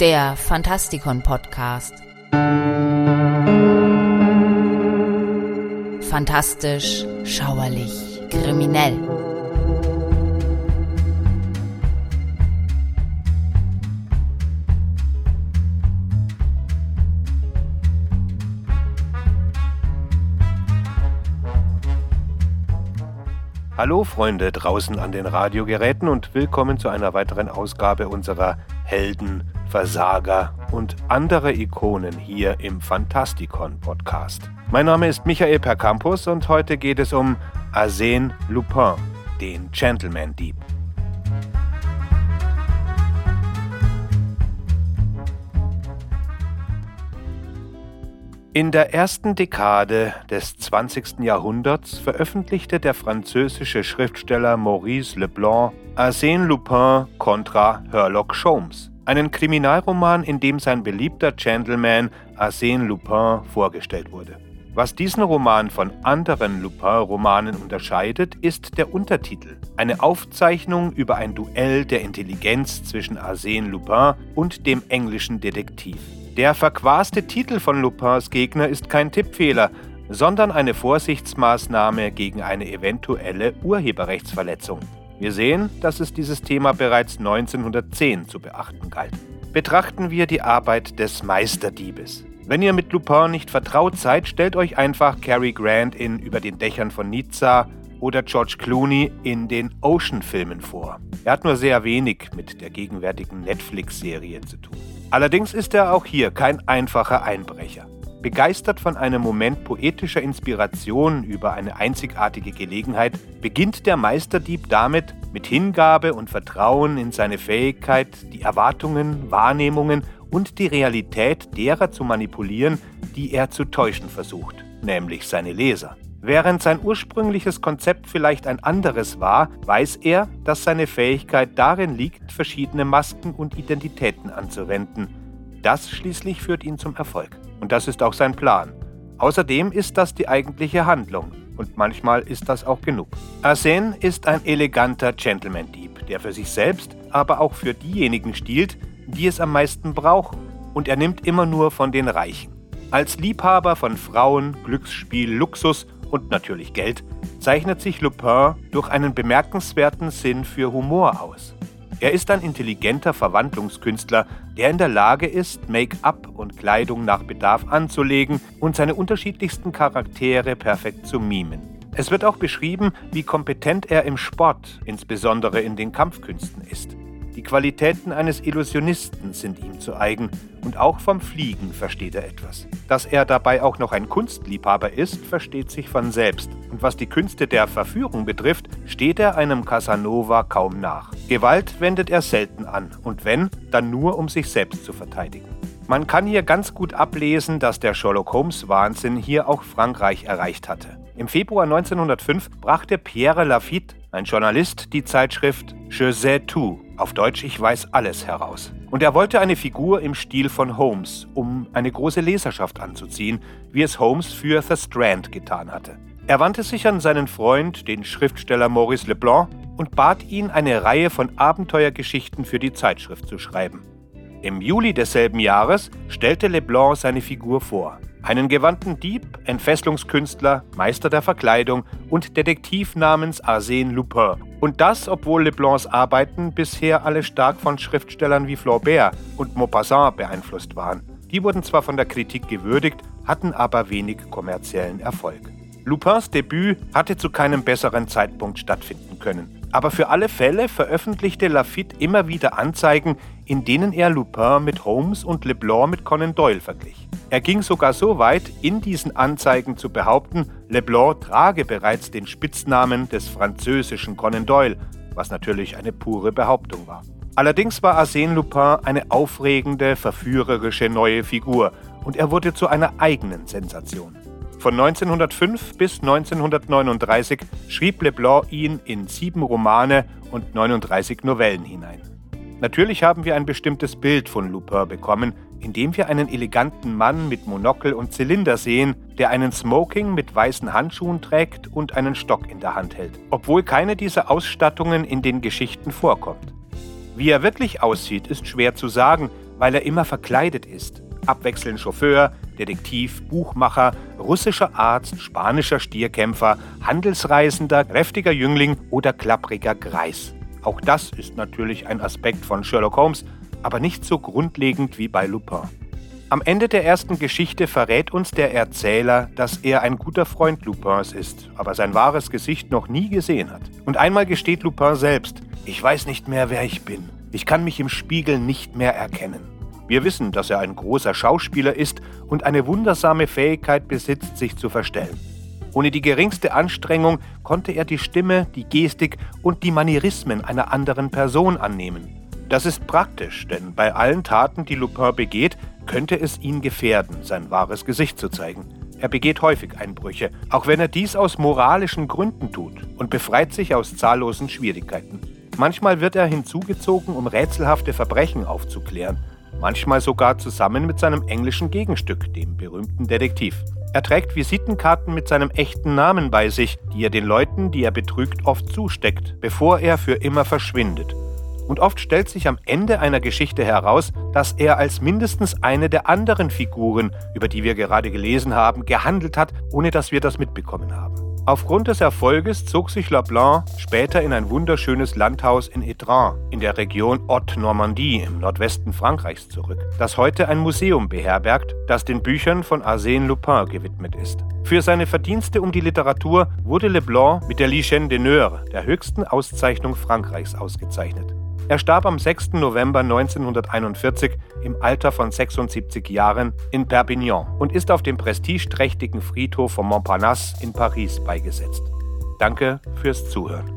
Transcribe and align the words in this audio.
der 0.00 0.36
Fantastikon 0.36 1.22
Podcast. 1.22 1.94
Fantastisch, 6.10 7.06
schauerlich, 7.24 8.20
kriminell. 8.30 8.98
Hallo 23.78 24.04
Freunde 24.04 24.52
draußen 24.52 24.98
an 24.98 25.12
den 25.12 25.26
Radiogeräten 25.26 26.08
und 26.08 26.34
willkommen 26.34 26.78
zu 26.78 26.88
einer 26.88 27.14
weiteren 27.14 27.48
Ausgabe 27.48 28.08
unserer 28.08 28.58
Helden, 28.86 29.42
Versager 29.68 30.54
und 30.70 30.94
andere 31.08 31.52
Ikonen 31.52 32.16
hier 32.16 32.60
im 32.60 32.80
Fantastikon 32.80 33.80
Podcast. 33.80 34.48
Mein 34.70 34.86
Name 34.86 35.08
ist 35.08 35.26
Michael 35.26 35.58
Percampus 35.58 36.28
und 36.28 36.48
heute 36.48 36.78
geht 36.78 37.00
es 37.00 37.12
um 37.12 37.36
Arsène 37.72 38.30
Lupin, 38.48 38.94
den 39.40 39.72
Gentleman 39.72 40.36
Dieb. 40.36 40.54
In 48.56 48.70
der 48.70 48.94
ersten 48.94 49.34
Dekade 49.34 50.14
des 50.30 50.56
20. 50.56 51.20
Jahrhunderts 51.20 51.98
veröffentlichte 51.98 52.80
der 52.80 52.94
französische 52.94 53.84
Schriftsteller 53.84 54.56
Maurice 54.56 55.20
Leblanc 55.20 55.74
Arsène 55.94 56.46
Lupin 56.46 57.04
contra 57.18 57.82
Herlock 57.90 58.34
Sholmes, 58.34 58.90
einen 59.04 59.30
Kriminalroman, 59.30 60.22
in 60.22 60.40
dem 60.40 60.58
sein 60.58 60.82
beliebter 60.82 61.32
Gentleman 61.32 62.08
Arsène 62.38 62.86
Lupin 62.86 63.44
vorgestellt 63.52 64.10
wurde. 64.10 64.38
Was 64.72 64.94
diesen 64.94 65.22
Roman 65.22 65.68
von 65.68 65.92
anderen 66.02 66.62
Lupin-Romanen 66.62 67.56
unterscheidet, 67.56 68.36
ist 68.36 68.78
der 68.78 68.94
Untertitel. 68.94 69.58
Eine 69.76 70.02
Aufzeichnung 70.02 70.92
über 70.92 71.16
ein 71.16 71.34
Duell 71.34 71.84
der 71.84 72.00
Intelligenz 72.00 72.82
zwischen 72.84 73.18
Arsène 73.18 73.68
Lupin 73.68 74.14
und 74.34 74.66
dem 74.66 74.82
englischen 74.88 75.40
Detektiv. 75.40 75.98
Der 76.36 76.52
verquaste 76.52 77.26
Titel 77.26 77.60
von 77.60 77.80
Lupins 77.80 78.28
Gegner 78.28 78.68
ist 78.68 78.90
kein 78.90 79.10
Tippfehler, 79.10 79.70
sondern 80.10 80.52
eine 80.52 80.74
Vorsichtsmaßnahme 80.74 82.12
gegen 82.12 82.42
eine 82.42 82.70
eventuelle 82.70 83.54
Urheberrechtsverletzung. 83.62 84.80
Wir 85.18 85.32
sehen, 85.32 85.70
dass 85.80 85.98
es 85.98 86.12
dieses 86.12 86.42
Thema 86.42 86.74
bereits 86.74 87.16
1910 87.16 88.28
zu 88.28 88.38
beachten 88.38 88.90
galt. 88.90 89.12
Betrachten 89.54 90.10
wir 90.10 90.26
die 90.26 90.42
Arbeit 90.42 90.98
des 90.98 91.22
Meisterdiebes. 91.22 92.26
Wenn 92.44 92.60
ihr 92.60 92.74
mit 92.74 92.92
Lupin 92.92 93.30
nicht 93.30 93.50
vertraut 93.50 93.96
seid, 93.96 94.28
stellt 94.28 94.56
euch 94.56 94.76
einfach 94.76 95.22
Cary 95.22 95.54
Grant 95.54 95.94
in 95.94 96.18
Über 96.18 96.40
den 96.40 96.58
Dächern 96.58 96.90
von 96.90 97.08
Nizza 97.08 97.66
oder 97.98 98.22
George 98.22 98.56
Clooney 98.58 99.10
in 99.22 99.48
den 99.48 99.74
Ocean-Filmen 99.80 100.60
vor. 100.60 101.00
Er 101.24 101.32
hat 101.32 101.44
nur 101.44 101.56
sehr 101.56 101.82
wenig 101.82 102.28
mit 102.36 102.60
der 102.60 102.68
gegenwärtigen 102.68 103.40
Netflix-Serie 103.40 104.42
zu 104.42 104.58
tun. 104.58 104.76
Allerdings 105.10 105.54
ist 105.54 105.74
er 105.74 105.92
auch 105.92 106.04
hier 106.04 106.30
kein 106.30 106.66
einfacher 106.68 107.22
Einbrecher. 107.22 107.86
Begeistert 108.22 108.80
von 108.80 108.96
einem 108.96 109.22
Moment 109.22 109.62
poetischer 109.62 110.20
Inspiration 110.20 111.22
über 111.22 111.52
eine 111.52 111.76
einzigartige 111.76 112.50
Gelegenheit, 112.50 113.12
beginnt 113.40 113.86
der 113.86 113.96
Meisterdieb 113.96 114.68
damit, 114.68 115.14
mit 115.32 115.46
Hingabe 115.46 116.12
und 116.14 116.28
Vertrauen 116.28 116.98
in 116.98 117.12
seine 117.12 117.38
Fähigkeit, 117.38 118.32
die 118.32 118.42
Erwartungen, 118.42 119.30
Wahrnehmungen 119.30 120.02
und 120.30 120.58
die 120.58 120.66
Realität 120.66 121.56
derer 121.56 121.92
zu 121.92 122.02
manipulieren, 122.02 122.80
die 123.14 123.32
er 123.32 123.50
zu 123.50 123.64
täuschen 123.64 124.08
versucht, 124.08 124.56
nämlich 124.82 125.28
seine 125.28 125.52
Leser. 125.52 125.96
Während 126.26 126.60
sein 126.60 126.80
ursprüngliches 126.82 127.60
Konzept 127.60 128.08
vielleicht 128.08 128.48
ein 128.48 128.58
anderes 128.58 129.20
war, 129.20 129.48
weiß 129.64 129.94
er, 130.02 130.26
dass 130.42 130.64
seine 130.64 130.88
Fähigkeit 130.88 131.50
darin 131.54 131.96
liegt, 131.96 132.32
verschiedene 132.32 132.84
Masken 132.84 133.32
und 133.32 133.56
Identitäten 133.56 134.30
anzuwenden. 134.30 135.06
Das 135.62 135.88
schließlich 135.88 136.42
führt 136.42 136.64
ihn 136.64 136.78
zum 136.78 136.96
Erfolg. 136.96 137.38
Und 137.60 137.70
das 137.70 137.86
ist 137.86 138.02
auch 138.02 138.12
sein 138.12 138.34
Plan. 138.34 138.72
Außerdem 139.18 139.70
ist 139.70 139.98
das 139.98 140.14
die 140.14 140.26
eigentliche 140.26 140.84
Handlung. 140.84 141.30
Und 141.56 141.76
manchmal 141.76 142.22
ist 142.22 142.48
das 142.48 142.66
auch 142.66 142.80
genug. 142.80 143.06
Arsène 143.42 143.94
ist 144.02 144.26
ein 144.26 144.44
eleganter 144.44 145.12
Gentleman-Dieb, 145.12 146.08
der 146.08 146.18
für 146.18 146.32
sich 146.32 146.50
selbst, 146.50 146.96
aber 147.10 147.40
auch 147.40 147.54
für 147.54 147.72
diejenigen 147.72 148.34
stiehlt, 148.34 148.76
die 149.06 149.28
es 149.28 149.38
am 149.38 149.52
meisten 149.52 149.94
brauchen. 149.94 150.40
Und 150.74 150.88
er 150.88 150.96
nimmt 150.96 151.24
immer 151.24 151.46
nur 151.46 151.70
von 151.70 151.92
den 151.92 152.08
Reichen. 152.08 152.52
Als 152.90 153.18
Liebhaber 153.18 153.74
von 153.74 153.96
Frauen, 153.96 154.56
Glücksspiel, 154.64 155.32
Luxus 155.32 155.86
und 156.10 156.30
natürlich 156.30 156.72
Geld, 156.72 157.04
zeichnet 157.40 157.80
sich 157.80 158.00
Lupin 158.00 158.54
durch 158.70 158.88
einen 158.88 159.14
bemerkenswerten 159.14 160.10
Sinn 160.10 160.44
für 160.44 160.72
Humor 160.72 161.20
aus. 161.20 161.54
Er 161.98 162.12
ist 162.12 162.30
ein 162.30 162.42
intelligenter 162.42 163.14
Verwandlungskünstler, 163.14 164.26
der 164.56 164.68
in 164.68 164.76
der 164.76 164.88
Lage 164.88 165.26
ist, 165.26 165.68
Make-up 165.68 166.28
und 166.34 166.58
Kleidung 166.58 167.06
nach 167.06 167.22
Bedarf 167.22 167.66
anzulegen 167.68 168.40
und 168.60 168.76
seine 168.76 168.94
unterschiedlichsten 168.94 169.72
Charaktere 169.72 170.56
perfekt 170.56 171.06
zu 171.06 171.20
mimen. 171.20 171.62
Es 171.94 172.10
wird 172.10 172.24
auch 172.26 172.36
beschrieben, 172.36 172.92
wie 173.12 173.22
kompetent 173.22 173.90
er 173.90 174.04
im 174.04 174.18
Sport, 174.18 174.80
insbesondere 174.84 175.60
in 175.60 175.76
den 175.76 175.92
Kampfkünsten 175.92 176.62
ist. 176.68 176.94
Die 177.36 177.42
Qualitäten 177.42 178.12
eines 178.12 178.40
Illusionisten 178.40 179.34
sind 179.34 179.58
ihm 179.58 179.78
zu 179.78 179.94
eigen 179.94 180.30
und 180.64 180.78
auch 180.78 181.00
vom 181.00 181.20
Fliegen 181.20 181.70
versteht 181.74 182.14
er 182.14 182.26
etwas. 182.26 182.66
Dass 182.88 183.04
er 183.04 183.26
dabei 183.26 183.62
auch 183.62 183.78
noch 183.78 183.92
ein 183.92 184.08
Kunstliebhaber 184.08 184.94
ist, 184.94 185.24
versteht 185.26 185.70
sich 185.70 185.90
von 185.90 186.12
selbst. 186.12 186.50
Und 186.70 186.82
was 186.82 186.96
die 186.96 187.06
Künste 187.06 187.46
der 187.46 187.68
Verführung 187.68 188.24
betrifft, 188.24 188.68
steht 188.86 189.20
er 189.20 189.36
einem 189.36 189.66
Casanova 189.66 190.44
kaum 190.44 190.80
nach. 190.80 191.12
Gewalt 191.28 191.78
wendet 191.78 192.08
er 192.08 192.22
selten 192.22 192.64
an 192.64 192.90
und 193.04 193.26
wenn, 193.26 193.50
dann 193.70 193.90
nur 193.90 194.18
um 194.18 194.30
sich 194.30 194.48
selbst 194.48 194.86
zu 194.86 194.94
verteidigen. 194.94 195.48
Man 195.88 196.06
kann 196.06 196.26
hier 196.26 196.42
ganz 196.42 196.72
gut 196.72 196.94
ablesen, 196.94 197.60
dass 197.60 197.78
der 197.78 197.92
Sherlock 197.92 198.32
Holmes 198.32 198.66
Wahnsinn 198.66 199.16
hier 199.18 199.46
auch 199.46 199.62
Frankreich 199.62 200.24
erreicht 200.24 200.70
hatte. 200.70 201.05
Im 201.18 201.28
Februar 201.28 201.64
1905 201.64 202.50
brachte 202.60 202.98
Pierre 202.98 203.44
Lafitte, 203.44 203.96
ein 204.12 204.26
Journalist, 204.26 204.92
die 204.92 205.02
Zeitschrift 205.02 205.74
Je 205.88 206.12
sais 206.12 206.42
tout 206.46 206.78
auf 206.98 207.14
Deutsch 207.14 207.42
Ich 207.42 207.58
weiß 207.58 207.94
alles 207.94 208.26
heraus. 208.26 208.74
Und 208.90 209.02
er 209.02 209.14
wollte 209.14 209.40
eine 209.40 209.56
Figur 209.56 210.02
im 210.02 210.14
Stil 210.14 210.50
von 210.50 210.76
Holmes, 210.76 211.26
um 211.32 211.68
eine 211.72 211.90
große 211.90 212.20
Leserschaft 212.20 212.80
anzuziehen, 212.80 213.40
wie 213.72 213.82
es 213.82 213.98
Holmes 213.98 214.26
für 214.26 214.60
The 214.60 214.76
Strand 214.76 215.32
getan 215.32 215.72
hatte. 215.72 215.96
Er 216.26 216.38
wandte 216.38 216.62
sich 216.62 216.86
an 216.86 217.00
seinen 217.00 217.28
Freund, 217.28 217.88
den 217.88 218.04
Schriftsteller 218.04 218.68
Maurice 218.68 219.06
Leblanc, 219.06 219.48
und 219.78 219.96
bat 219.96 220.22
ihn, 220.24 220.50
eine 220.50 220.84
Reihe 220.84 221.08
von 221.08 221.38
Abenteuergeschichten 221.38 222.44
für 222.44 222.58
die 222.58 222.74
Zeitschrift 222.74 223.26
zu 223.26 223.38
schreiben. 223.38 223.82
Im 224.42 224.60
Juli 224.60 224.92
desselben 224.92 225.40
Jahres 225.40 225.90
stellte 226.08 226.48
Leblanc 226.48 226.98
seine 226.98 227.22
Figur 227.22 227.62
vor. 227.62 227.98
Einen 228.26 228.48
gewandten 228.48 228.98
Dieb, 228.98 229.38
Entfesselungskünstler, 229.44 230.64
Meister 230.76 231.08
der 231.08 231.22
Verkleidung 231.22 231.84
und 232.10 232.36
Detektiv 232.36 232.96
namens 232.96 233.40
Arsène 233.40 233.92
Lupin. 233.92 234.42
Und 234.58 234.80
das, 234.80 235.08
obwohl 235.08 235.44
Leblancs 235.44 235.86
Arbeiten 235.86 236.52
bisher 236.52 237.06
alle 237.06 237.22
stark 237.22 237.60
von 237.60 237.78
Schriftstellern 237.78 238.48
wie 238.48 238.56
Flaubert 238.56 239.16
und 239.36 239.54
Maupassant 239.54 240.16
beeinflusst 240.16 240.74
waren. 240.74 241.02
Die 241.30 241.44
wurden 241.44 241.62
zwar 241.62 241.82
von 241.82 241.96
der 241.96 242.06
Kritik 242.06 242.48
gewürdigt, 242.48 243.00
hatten 243.24 243.52
aber 243.52 243.90
wenig 243.90 244.28
kommerziellen 244.28 244.98
Erfolg. 244.98 245.52
Lupins 245.84 246.28
Debüt 246.28 246.78
hatte 246.92 247.16
zu 247.16 247.30
keinem 247.30 247.62
besseren 247.62 248.08
Zeitpunkt 248.08 248.58
stattfinden 248.58 249.20
können. 249.20 249.62
Aber 249.70 249.92
für 249.92 250.08
alle 250.08 250.28
Fälle 250.28 250.68
veröffentlichte 250.68 251.46
Lafitte 251.46 251.94
immer 252.00 252.26
wieder 252.26 252.58
Anzeigen, 252.58 253.18
in 253.44 253.64
denen 253.64 253.92
er 253.92 254.10
Lupin 254.10 254.64
mit 254.64 254.84
Holmes 254.84 255.22
und 255.22 255.44
Leblanc 255.44 255.92
mit 255.92 256.02
Conan 256.02 256.34
Doyle 256.34 256.60
verglich. 256.60 257.05
Er 257.28 257.40
ging 257.40 257.62
sogar 257.62 257.92
so 257.92 258.18
weit, 258.18 258.52
in 258.62 258.80
diesen 258.80 259.16
Anzeigen 259.16 259.76
zu 259.76 259.90
behaupten, 259.90 260.48
Leblanc 260.68 261.20
trage 261.22 261.64
bereits 261.64 262.12
den 262.12 262.26
Spitznamen 262.26 263.08
des 263.08 263.28
französischen 263.28 264.16
Conan 264.16 264.46
Doyle, 264.46 264.76
was 265.14 265.30
natürlich 265.30 265.76
eine 265.76 265.92
pure 265.92 266.30
Behauptung 266.30 266.86
war. 266.86 267.02
Allerdings 267.34 267.82
war 267.82 267.98
Arsène 267.98 268.34
Lupin 268.34 268.78
eine 268.84 269.10
aufregende, 269.10 269.96
verführerische 269.96 270.88
neue 270.88 271.24
Figur 271.24 271.72
und 272.04 272.16
er 272.16 272.30
wurde 272.30 272.54
zu 272.54 272.68
einer 272.68 272.94
eigenen 272.98 273.46
Sensation. 273.46 274.16
Von 274.60 274.74
1905 274.74 275.76
bis 275.76 276.00
1939 276.00 277.40
schrieb 277.68 278.02
Leblanc 278.02 278.50
ihn 278.52 278.80
in 278.84 279.08
sieben 279.08 279.42
Romane 279.42 280.06
und 280.30 280.54
39 280.54 281.24
Novellen 281.24 281.64
hinein. 281.64 282.00
Natürlich 282.60 283.02
haben 283.02 283.26
wir 283.26 283.34
ein 283.34 283.44
bestimmtes 283.44 283.96
Bild 283.96 284.30
von 284.30 284.50
Lupin 284.50 284.88
bekommen, 284.88 285.34
indem 285.60 285.94
wir 285.96 286.08
einen 286.08 286.28
eleganten 286.28 286.96
Mann 286.96 287.28
mit 287.28 287.46
Monokel 287.46 287.92
und 287.92 288.14
Zylinder 288.14 288.56
sehen, 288.56 288.94
der 289.18 289.28
einen 289.28 289.52
Smoking 289.52 290.14
mit 290.14 290.34
weißen 290.34 290.72
Handschuhen 290.72 291.20
trägt 291.20 291.68
und 291.68 291.96
einen 291.96 292.14
Stock 292.14 292.50
in 292.50 292.60
der 292.60 292.74
Hand 292.74 292.96
hält, 292.96 293.18
obwohl 293.30 293.62
keine 293.62 293.94
dieser 293.94 294.30
Ausstattungen 294.30 295.04
in 295.04 295.20
den 295.20 295.42
Geschichten 295.42 295.92
vorkommt. 295.92 296.54
Wie 297.14 297.30
er 297.30 297.42
wirklich 297.42 297.82
aussieht, 297.82 298.26
ist 298.26 298.46
schwer 298.46 298.74
zu 298.74 298.88
sagen, 298.88 299.30
weil 299.58 299.74
er 299.74 299.84
immer 299.84 300.04
verkleidet 300.04 300.64
ist. 300.66 301.02
Abwechselnd 301.26 301.80
Chauffeur, 301.80 302.32
Detektiv, 302.58 303.22
Buchmacher, 303.28 303.92
russischer 304.18 304.74
Arzt, 304.74 305.20
spanischer 305.20 305.80
Stierkämpfer, 305.80 306.56
Handelsreisender, 306.82 307.84
kräftiger 307.84 308.32
Jüngling 308.32 308.76
oder 308.90 309.12
klappriger 309.12 309.74
Greis. 309.74 310.35
Auch 310.66 310.80
das 310.80 311.12
ist 311.12 311.36
natürlich 311.36 311.86
ein 311.86 312.00
Aspekt 312.00 312.44
von 312.44 312.64
Sherlock 312.64 312.96
Holmes, 312.96 313.24
aber 313.62 313.78
nicht 313.78 314.04
so 314.04 314.18
grundlegend 314.18 314.98
wie 314.98 315.06
bei 315.06 315.24
Lupin. 315.24 315.60
Am 316.28 316.42
Ende 316.42 316.66
der 316.66 316.84
ersten 316.84 317.20
Geschichte 317.20 317.68
verrät 317.68 318.12
uns 318.12 318.32
der 318.32 318.52
Erzähler, 318.52 319.30
dass 319.36 319.58
er 319.58 319.82
ein 319.82 319.96
guter 319.96 320.26
Freund 320.26 320.64
Lupins 320.64 321.12
ist, 321.12 321.50
aber 321.54 321.76
sein 321.76 321.94
wahres 321.94 322.30
Gesicht 322.30 322.72
noch 322.72 322.88
nie 322.88 323.08
gesehen 323.08 323.52
hat. 323.52 323.62
Und 323.84 323.96
einmal 323.96 324.26
gesteht 324.26 324.64
Lupin 324.64 324.96
selbst, 324.96 325.40
ich 325.66 325.80
weiß 325.80 326.06
nicht 326.06 326.26
mehr, 326.26 326.50
wer 326.50 326.64
ich 326.64 326.82
bin. 326.82 327.10
Ich 327.30 327.46
kann 327.46 327.62
mich 327.62 327.78
im 327.78 327.88
Spiegel 327.88 328.40
nicht 328.40 328.74
mehr 328.74 328.92
erkennen. 328.96 329.46
Wir 329.86 330.02
wissen, 330.02 330.32
dass 330.32 330.50
er 330.50 330.58
ein 330.58 330.74
großer 330.74 331.14
Schauspieler 331.14 331.76
ist 331.76 332.02
und 332.26 332.42
eine 332.42 332.66
wundersame 332.66 333.28
Fähigkeit 333.28 333.86
besitzt, 333.86 334.36
sich 334.36 334.56
zu 334.56 334.68
verstellen. 334.68 335.16
Ohne 335.76 335.90
die 335.90 336.00
geringste 336.00 336.54
Anstrengung 336.54 337.18
konnte 337.42 337.70
er 337.70 337.84
die 337.84 337.98
Stimme, 337.98 338.46
die 338.54 338.64
Gestik 338.64 339.18
und 339.42 339.62
die 339.62 339.70
Manierismen 339.70 340.42
einer 340.42 340.72
anderen 340.72 341.10
Person 341.10 341.58
annehmen. 341.58 342.16
Das 342.48 342.64
ist 342.64 342.86
praktisch, 342.86 343.46
denn 343.46 343.74
bei 343.74 343.94
allen 343.94 344.24
Taten, 344.24 344.64
die 344.64 344.74
Lupin 344.74 345.14
begeht, 345.14 345.58
könnte 345.84 346.18
es 346.18 346.40
ihn 346.40 346.62
gefährden, 346.62 347.18
sein 347.24 347.50
wahres 347.50 347.84
Gesicht 347.84 348.18
zu 348.18 348.30
zeigen. 348.30 348.64
Er 349.00 349.10
begeht 349.10 349.42
häufig 349.42 349.76
Einbrüche, 349.78 350.30
auch 350.48 350.66
wenn 350.66 350.80
er 350.80 350.88
dies 350.88 351.14
aus 351.14 351.36
moralischen 351.36 352.08
Gründen 352.08 352.52
tut 352.52 352.72
und 352.96 353.10
befreit 353.10 353.52
sich 353.52 353.74
aus 353.74 353.98
zahllosen 353.98 354.48
Schwierigkeiten. 354.48 355.20
Manchmal 355.58 356.00
wird 356.00 356.16
er 356.16 356.24
hinzugezogen, 356.24 357.14
um 357.14 357.26
rätselhafte 357.26 357.92
Verbrechen 357.92 358.46
aufzuklären, 358.46 359.18
manchmal 359.60 360.00
sogar 360.00 360.38
zusammen 360.38 360.86
mit 360.86 360.98
seinem 360.98 361.28
englischen 361.28 361.70
Gegenstück, 361.70 362.32
dem 362.32 362.56
berühmten 362.56 363.06
Detektiv. 363.06 363.62
Er 363.92 364.02
trägt 364.02 364.36
Visitenkarten 364.36 365.14
mit 365.14 365.28
seinem 365.28 365.50
echten 365.50 365.94
Namen 365.94 366.30
bei 366.30 366.48
sich, 366.50 366.78
die 366.92 367.04
er 367.04 367.10
den 367.10 367.24
Leuten, 367.24 367.70
die 367.70 367.84
er 367.84 367.90
betrügt, 367.90 368.44
oft 368.44 368.68
zusteckt, 368.68 369.40
bevor 369.40 369.78
er 369.78 369.98
für 369.98 370.14
immer 370.14 370.44
verschwindet. 370.44 371.14
Und 371.66 371.80
oft 371.80 371.98
stellt 371.98 372.28
sich 372.28 372.46
am 372.46 372.58
Ende 372.64 373.00
einer 373.00 373.20
Geschichte 373.20 373.64
heraus, 373.64 374.12
dass 374.32 374.52
er 374.52 374.78
als 374.78 375.00
mindestens 375.00 375.62
eine 375.62 375.90
der 375.90 376.08
anderen 376.08 376.50
Figuren, 376.50 377.10
über 377.34 377.48
die 377.48 377.64
wir 377.64 377.74
gerade 377.74 378.10
gelesen 378.10 378.54
haben, 378.54 378.84
gehandelt 378.84 379.36
hat, 379.36 379.52
ohne 379.72 379.90
dass 379.90 380.12
wir 380.12 380.20
das 380.20 380.38
mitbekommen 380.38 380.94
haben. 380.94 381.25
Aufgrund 381.48 381.86
des 381.86 382.00
Erfolges 382.00 382.66
zog 382.66 382.90
sich 382.90 383.08
Leblanc 383.08 383.66
später 383.78 384.20
in 384.20 384.32
ein 384.32 384.50
wunderschönes 384.50 385.14
Landhaus 385.14 385.68
in 385.68 385.80
Étran 385.80 386.34
in 386.50 386.58
der 386.58 386.76
Region 386.76 387.20
Haute-Normandie 387.28 388.20
im 388.22 388.40
Nordwesten 388.40 388.92
Frankreichs 388.92 389.48
zurück, 389.48 389.78
das 389.96 390.16
heute 390.16 390.48
ein 390.48 390.58
Museum 390.58 391.08
beherbergt, 391.08 391.76
das 391.86 392.04
den 392.04 392.20
Büchern 392.20 392.64
von 392.64 392.82
Arsène 392.82 393.28
Lupin 393.28 393.66
gewidmet 393.66 394.16
ist. 394.16 394.40
Für 394.64 394.82
seine 394.82 395.06
Verdienste 395.06 395.62
um 395.62 395.70
die 395.70 395.80
Literatur 395.80 396.48
wurde 396.64 396.88
Leblanc 396.88 397.46
mit 397.46 397.60
der 397.60 397.68
Legion 397.68 398.08
d'honneur, 398.08 398.68
der 398.70 398.84
höchsten 398.84 399.22
Auszeichnung 399.22 399.94
Frankreichs, 399.94 400.56
ausgezeichnet. 400.56 401.32
Er 401.68 401.80
starb 401.80 402.06
am 402.06 402.18
6. 402.18 402.52
November 402.52 403.00
1941 403.00 404.38
im 404.62 404.76
Alter 404.80 405.10
von 405.10 405.32
76 405.32 406.08
Jahren 406.10 406.52
in 406.70 406.86
Perpignan 406.86 407.46
und 407.58 407.72
ist 407.72 407.90
auf 407.90 408.02
dem 408.02 408.16
prestigeträchtigen 408.16 409.20
Friedhof 409.20 409.72
von 409.72 409.86
Montparnasse 409.86 410.62
in 410.62 410.72
Paris 410.72 411.22
beigesetzt. 411.24 411.82
Danke 412.38 412.80
fürs 413.00 413.28
Zuhören. 413.30 413.75